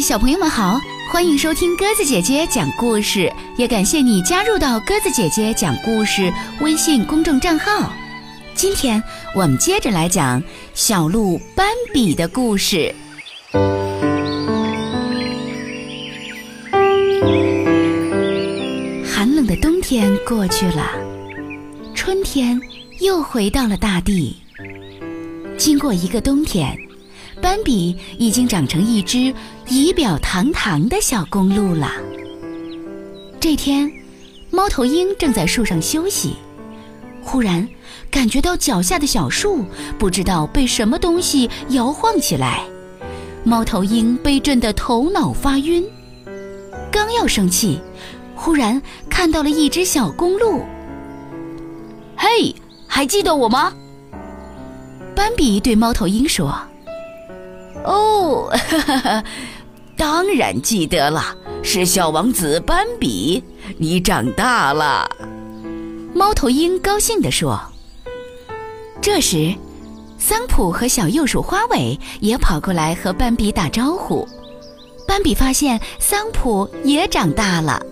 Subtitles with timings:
[0.00, 7.92] 小朋友们好，欢迎收听鸽子姐姐讲故事，也感谢你加入到鸽子姐姐讲故事微信公众账号。
[8.54, 9.02] 今天
[9.34, 10.42] 我们接着来讲
[10.74, 12.94] 小鹿斑比的故事。
[19.04, 20.90] 寒冷的冬天过去了，
[21.94, 22.60] 春天
[23.00, 24.36] 又回到了大地。
[25.56, 26.76] 经过一个冬天。
[27.42, 29.34] 斑比已经长成一只
[29.68, 31.90] 仪表堂堂的小公鹿了。
[33.40, 33.92] 这天，
[34.50, 36.36] 猫头鹰正在树上休息，
[37.20, 37.68] 忽然
[38.12, 39.64] 感觉到脚下的小树
[39.98, 42.64] 不知道被什么东西摇晃起来，
[43.42, 45.84] 猫头鹰被震得头脑发晕。
[46.92, 47.80] 刚要生气，
[48.36, 50.62] 忽然看到了一只小公鹿。
[52.16, 52.54] “嘿，
[52.86, 53.72] 还记得我吗？”
[55.16, 56.56] 斑比对猫头鹰说。
[57.84, 59.24] 哦，哈哈，
[59.96, 63.42] 当然记得了，是小王子斑比，
[63.78, 65.10] 你长大了。
[66.14, 67.60] 猫头鹰高兴地说。
[69.00, 69.52] 这时，
[70.18, 74.26] 桑普和小鼬鼠花尾也跑过来和斑比打招呼。
[75.08, 77.84] 斑比发现桑普也长大了，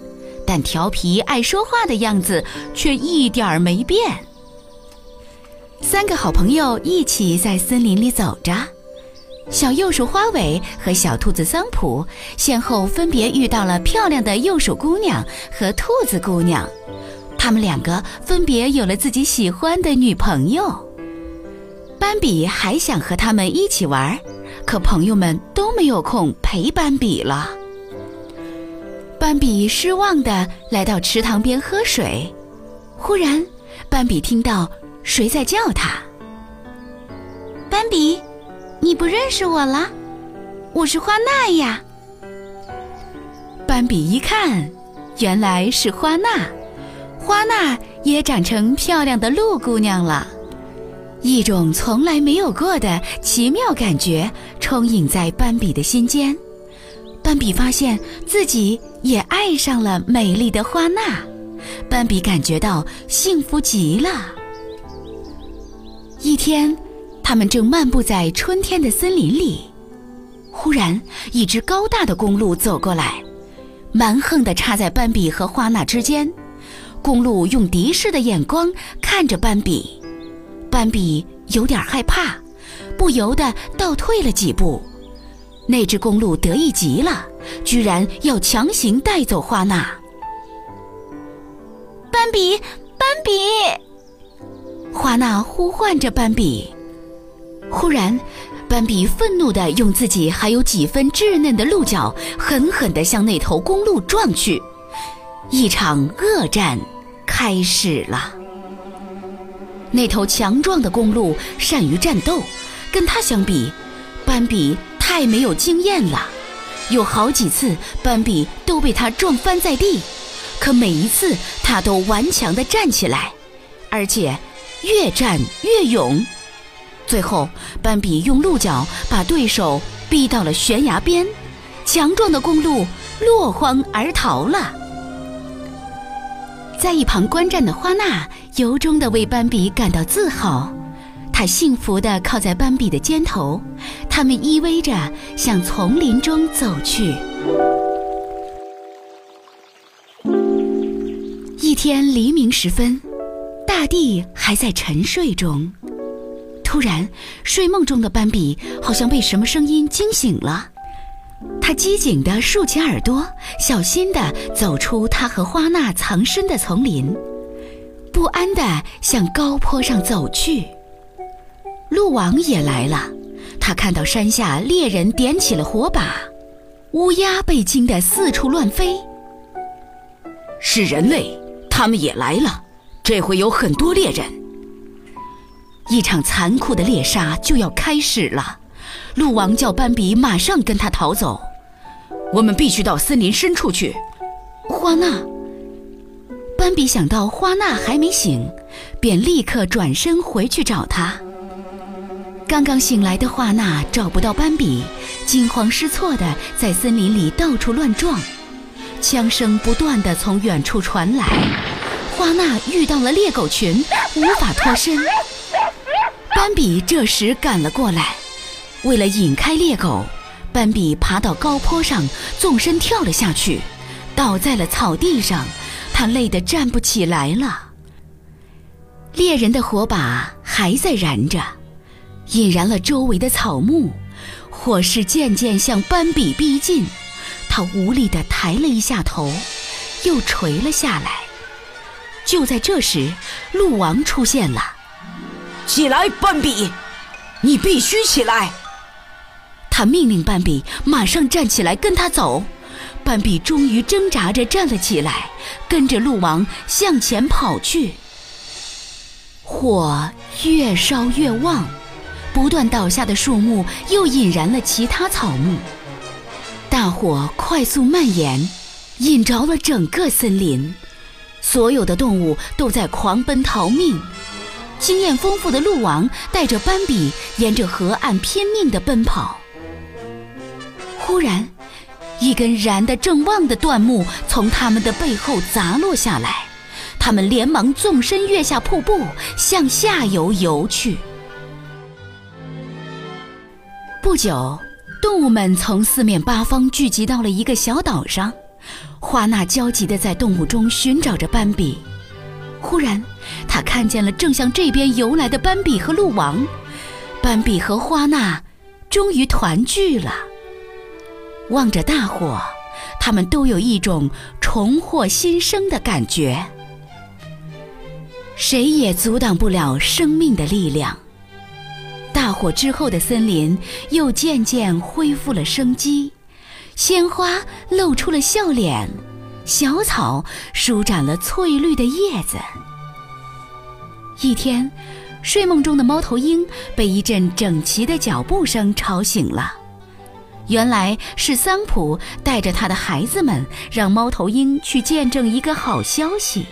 [0.46, 4.16] 但调皮爱说话的样子却一点儿没变。
[5.80, 8.54] 三个好朋友一起在森林里走着。
[9.50, 12.06] 小鼬鼠花尾和小兔子桑普
[12.36, 16.68] 先后分别遇到了漂亮的鼬鼠姑娘和兔子姑娘，
[17.36, 20.88] 他们两个分别有了自己喜欢的女朋友。
[21.98, 24.18] 斑比还想和他们一起玩，
[24.64, 27.50] 可朋友们都没有空陪斑比了。
[29.18, 32.32] 斑比失望地来到池塘边喝水，
[32.96, 33.44] 忽然，
[33.88, 34.70] 斑比听到
[35.02, 35.98] 谁在叫他
[37.68, 38.18] ：“斑比。”
[38.82, 39.90] 你不认识我了，
[40.72, 41.82] 我是花娜呀。
[43.66, 44.68] 斑比一看，
[45.18, 46.48] 原来是花娜，
[47.18, 50.26] 花娜也长成漂亮的鹿姑娘了。
[51.20, 54.28] 一种从来没有过的奇妙感觉
[54.58, 56.34] 充盈在斑比的心间，
[57.22, 61.18] 斑比发现自己也爱上了美丽的花娜，
[61.90, 64.32] 斑比感觉到幸福极了。
[66.20, 66.74] 一天。
[67.30, 69.60] 他们正漫步在春天的森林里，
[70.50, 73.22] 忽然，一只高大的公鹿走过来，
[73.92, 76.28] 蛮横地插在斑比和花娜之间。
[77.00, 78.68] 公鹿用敌视的眼光
[79.00, 80.02] 看着斑比，
[80.68, 82.34] 斑比有点害怕，
[82.98, 84.82] 不由得倒退了几步。
[85.68, 87.24] 那只公鹿得意极了，
[87.64, 89.88] 居然要强行带走花娜。
[92.10, 92.58] 斑比，
[92.98, 93.30] 斑比！
[94.92, 96.68] 花娜呼唤着斑比。
[97.70, 98.18] 忽然，
[98.68, 104.60] 斑比愤怒地用自己还有几分稚嫩的鹿角，狠狠地向那头公鹿撞去。
[105.50, 106.78] 一场恶战
[107.26, 108.34] 开始了。
[109.90, 112.42] 那头强壮的公鹿善于战斗，
[112.92, 113.72] 跟它相比，
[114.24, 116.26] 斑比太没有经验了。
[116.90, 120.00] 有好几次，斑比都被它撞翻在地，
[120.58, 123.32] 可每一次它都顽强地站起来，
[123.90, 124.36] 而且
[124.82, 126.24] 越战越勇。
[127.10, 127.48] 最后，
[127.82, 131.26] 斑比用鹿角把对手逼到了悬崖边，
[131.84, 132.86] 强壮的公鹿
[133.20, 134.72] 落荒而逃了。
[136.78, 140.72] 在一旁观战的花娜由衷地为斑比感到自豪，
[141.32, 143.60] 她幸福地靠在斑比的肩头，
[144.08, 144.92] 他们依偎着
[145.36, 147.16] 向丛林中走去。
[151.58, 153.00] 一天黎明时分，
[153.66, 155.72] 大地还在沉睡中。
[156.70, 157.08] 突然，
[157.42, 160.68] 睡梦中的斑比好像被什么声音惊醒了，
[161.60, 163.26] 他机警地竖起耳朵，
[163.58, 167.12] 小心地走出他和花娜藏身的丛林，
[168.12, 168.62] 不安地
[169.00, 170.64] 向高坡上走去。
[171.88, 173.10] 鹿王也来了，
[173.58, 176.14] 他看到山下猎人点起了火把，
[176.92, 178.96] 乌鸦被惊得四处乱飞。
[180.60, 181.36] 是人类，
[181.68, 182.62] 他们也来了，
[183.02, 184.39] 这回有很多猎人。
[185.90, 188.58] 一场残酷的猎杀就要开始了，
[189.16, 191.40] 鹿王叫斑比马上跟他逃走。
[192.32, 193.92] 我们必须到森林深处去。
[194.68, 195.20] 花娜，
[196.56, 198.48] 斑比想到花娜还没醒，
[199.00, 201.12] 便立刻转身回去找她。
[202.46, 204.84] 刚刚醒来的花娜找不到斑比，
[205.26, 208.20] 惊慌失措地在森林里到处乱撞，
[209.00, 211.26] 枪声不断地从远处传来。
[212.16, 213.84] 花娜遇到了猎狗群，
[214.14, 214.96] 无法脱身。
[216.40, 218.14] 斑比这时赶了过来，
[218.84, 220.06] 为了引开猎狗，
[220.54, 222.08] 斑比爬到高坡上，
[222.38, 223.60] 纵身跳了下去，
[224.16, 225.46] 倒在了草地上。
[225.92, 227.72] 他累得站不起来了。
[229.12, 231.42] 猎人的火把还在燃着，
[232.28, 233.92] 引燃了周围的草木，
[234.48, 236.86] 火势渐渐向斑比逼近。
[237.50, 239.30] 他无力地抬了一下头，
[240.04, 241.18] 又垂了下来。
[242.24, 243.12] 就在这时，
[243.52, 244.76] 鹿王出现了。
[245.70, 246.68] 起来，斑比，
[247.42, 248.50] 你必须起来！
[249.70, 252.42] 他命令斑比马上站起来，跟他走。
[253.04, 255.30] 斑比终于挣扎着站了起来，
[255.68, 257.94] 跟着鹿王向前跑去。
[259.44, 260.10] 火
[260.42, 261.64] 越烧越旺，
[262.34, 265.56] 不断倒下的树木又引燃了其他草木。
[266.68, 268.50] 大火快速蔓延，
[268.98, 270.74] 引着了整个森林，
[271.40, 274.02] 所有的动物都在狂奔逃命。
[274.80, 279.38] 经验丰富的鹿王带着斑比沿着河岸拼命地奔跑。
[280.98, 281.48] 忽然，
[282.18, 286.44] 一根燃得正旺的断木从他们的背后砸落下来，
[286.98, 289.00] 他们连忙纵身跃下瀑布，
[289.36, 290.96] 向下游游去。
[294.02, 294.58] 不久。
[295.02, 298.30] 动物们从四面八方聚集到了一个小岛上，
[298.98, 301.78] 花娜焦急地在动物中寻找着斑比。
[302.60, 303.02] 忽然，
[303.48, 306.46] 他看见了正向这边游来的斑比和鹿王。
[307.22, 308.42] 斑比和花娜
[308.88, 310.14] 终于团聚了。
[311.50, 312.40] 望着大火，
[312.98, 314.08] 他们都有一种
[314.40, 316.46] 重获新生的感觉。
[318.36, 320.96] 谁也阻挡不了生命的力量。
[322.12, 323.58] 大火之后的森林
[323.90, 326.12] 又渐渐恢复了生机，
[326.74, 328.88] 鲜花露出了笑脸，
[329.44, 330.24] 小草
[330.54, 332.38] 舒展了翠绿的叶子。
[334.22, 334.70] 一天，
[335.22, 336.44] 睡梦中的猫头鹰
[336.76, 339.52] 被一阵整齐的脚步声吵醒了，
[340.48, 346.46] 原来是桑普带着他的孩子们让猫头鹰去见证一个好消息。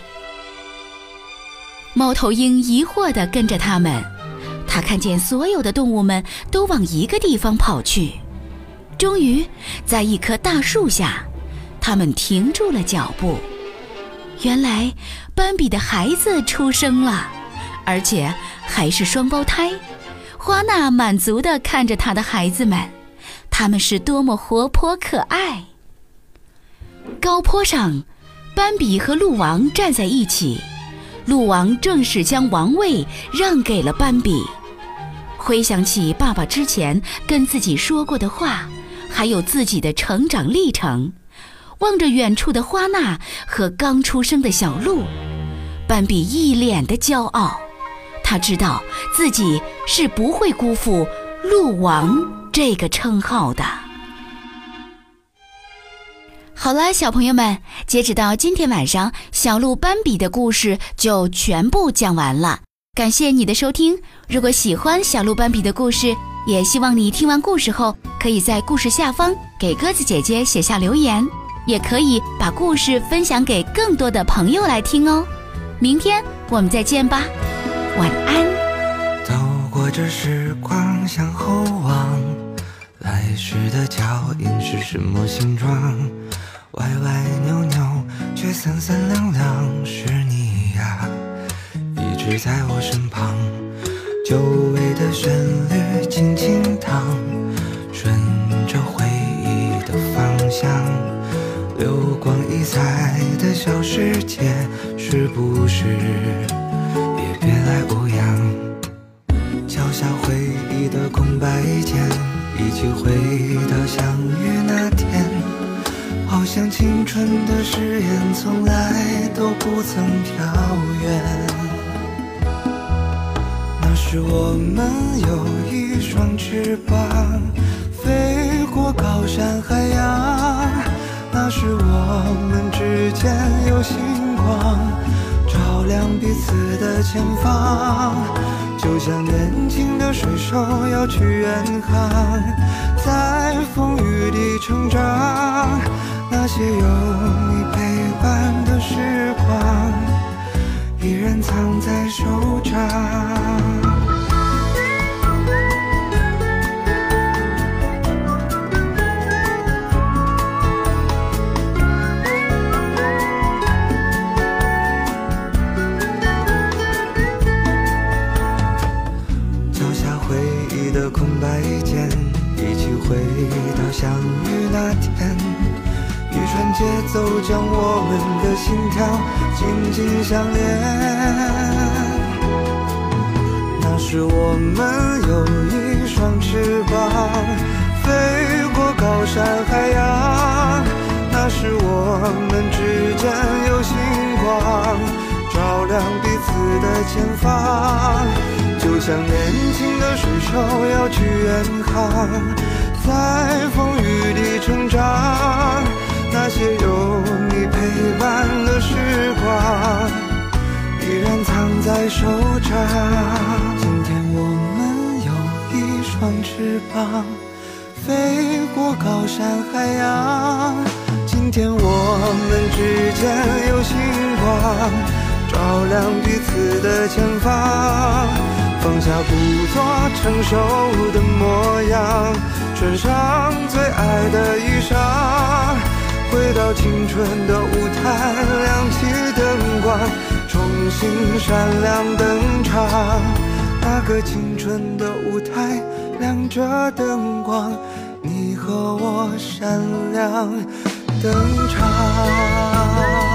[1.93, 4.03] 猫头鹰疑惑地跟着他们。
[4.71, 8.11] 他看见所有的动物们都往一个地方跑去，
[8.99, 9.43] 终于
[9.83, 11.25] 在一棵大树下，
[11.81, 13.37] 他们停住了脚步。
[14.43, 14.93] 原来，
[15.33, 17.27] 斑比的孩子出生了，
[17.89, 18.31] 而且
[18.61, 19.71] 还是双胞胎。
[20.37, 22.77] 花娜满足地看着她的孩子们，
[23.49, 25.65] 他们是多么活泼可爱。
[27.19, 28.03] 高坡上，
[28.55, 30.61] 斑比和鹿王站在一起，
[31.25, 33.03] 鹿王正式将王位
[33.33, 34.39] 让给了斑比。
[35.35, 38.69] 回想起爸爸之前跟自己说过的话，
[39.09, 41.11] 还有自己的成长历程，
[41.79, 45.03] 望着远处的花娜和刚出生的小鹿，
[45.87, 47.59] 斑比一脸的骄傲。
[48.29, 48.79] 他知道
[49.11, 51.07] 自己是不会辜负
[51.43, 52.15] “鹿王”
[52.53, 53.63] 这个称号的。
[56.53, 62.59] 好了，小朋友们，截止到今天晚上，小鹿斑比的故事就全部讲完了。
[62.93, 63.99] 感谢你的收听。
[64.27, 66.15] 如果喜欢小鹿斑比的故事，
[66.45, 71.27] 也希望你听完故事后，可以在故事下方给鸽子姐姐写下留言，
[71.65, 75.25] 也可以把故事分享给更多的朋友来听哦。
[75.79, 77.23] 明天我们再见吧，
[77.99, 78.45] 晚安。
[79.25, 79.33] 走
[79.69, 82.17] 过这时光，向后望，
[82.99, 85.69] 来时的脚印是什么形状？
[86.71, 91.09] 歪歪扭扭，却三三两两，是你呀。
[91.97, 93.35] 一直在我身旁，
[94.25, 94.39] 久
[94.73, 95.29] 违的旋
[95.67, 97.03] 律轻轻淌，
[97.91, 98.15] 顺
[98.65, 99.05] 着回
[99.43, 100.69] 忆的方向，
[101.77, 104.53] 流光溢彩的小世界，
[104.97, 105.83] 是不是
[107.69, 108.17] 来无恙？
[109.67, 110.33] 脚下回
[110.73, 112.03] 忆的空白键，
[112.57, 113.11] 一起回
[113.69, 114.03] 到相
[114.41, 115.23] 遇那天，
[116.27, 120.33] 好像青春的誓言从来都不曾飘
[121.03, 121.21] 远。
[123.83, 124.89] 那时我们
[125.21, 126.97] 有一双翅膀，
[127.91, 130.71] 飞过高山海洋。
[131.31, 133.31] 那时我们之间
[133.69, 133.95] 有星
[134.37, 134.75] 光，
[135.89, 138.15] 亮彼此的前方。
[138.77, 140.55] 就像年轻的水手
[140.87, 142.41] 要去远航，
[143.03, 145.01] 在风雨里成长。
[146.31, 146.87] 那些有
[147.49, 147.79] 你陪
[148.21, 149.91] 伴的时光，
[151.01, 153.88] 依然藏在手掌。
[180.29, 180.61] 相连。
[183.81, 184.77] 那时我们
[185.27, 185.43] 有
[185.73, 186.93] 一双翅膀，
[188.03, 188.07] 飞
[188.75, 190.85] 过高山海洋。
[191.31, 192.77] 那时我们之
[193.17, 193.25] 间
[193.69, 193.97] 有星
[194.43, 194.53] 光，
[195.51, 196.47] 照亮彼此
[196.83, 197.47] 的前方。
[198.77, 199.33] 就像年
[199.73, 200.51] 轻的水手
[200.91, 201.49] 要去远
[201.91, 202.29] 航，
[203.03, 203.09] 在
[203.75, 204.05] 风雨
[204.37, 204.99] 里成长。
[206.31, 207.19] 那些有
[207.49, 207.75] 你陪
[208.19, 208.93] 伴的时
[209.41, 210.08] 光，
[211.81, 212.25] 在手
[212.61, 212.71] 掌。
[213.77, 214.37] 今天我
[214.75, 214.79] 们
[215.25, 215.31] 有
[215.73, 217.25] 一双翅膀，
[218.05, 220.75] 飞过高山海洋。
[221.25, 222.77] 今天我们之
[223.19, 223.21] 间
[223.69, 223.95] 有星
[224.39, 224.45] 光，
[225.51, 225.55] 照
[225.85, 227.49] 亮彼此的前方。
[228.81, 229.31] 放下故
[229.73, 229.75] 作
[230.21, 230.55] 成熟
[231.11, 232.33] 的模样，
[232.75, 234.95] 穿上最爱的衣裳，
[236.31, 238.03] 回到青春的舞台，
[238.63, 238.97] 亮起
[239.35, 239.99] 灯光，
[240.59, 243.21] 重新闪亮登场。
[243.81, 245.81] 那个青春的舞台，
[246.19, 247.71] 亮着灯光，
[248.21, 249.79] 你和我闪
[250.11, 250.51] 亮
[251.23, 251.33] 登
[251.69, 253.28] 场。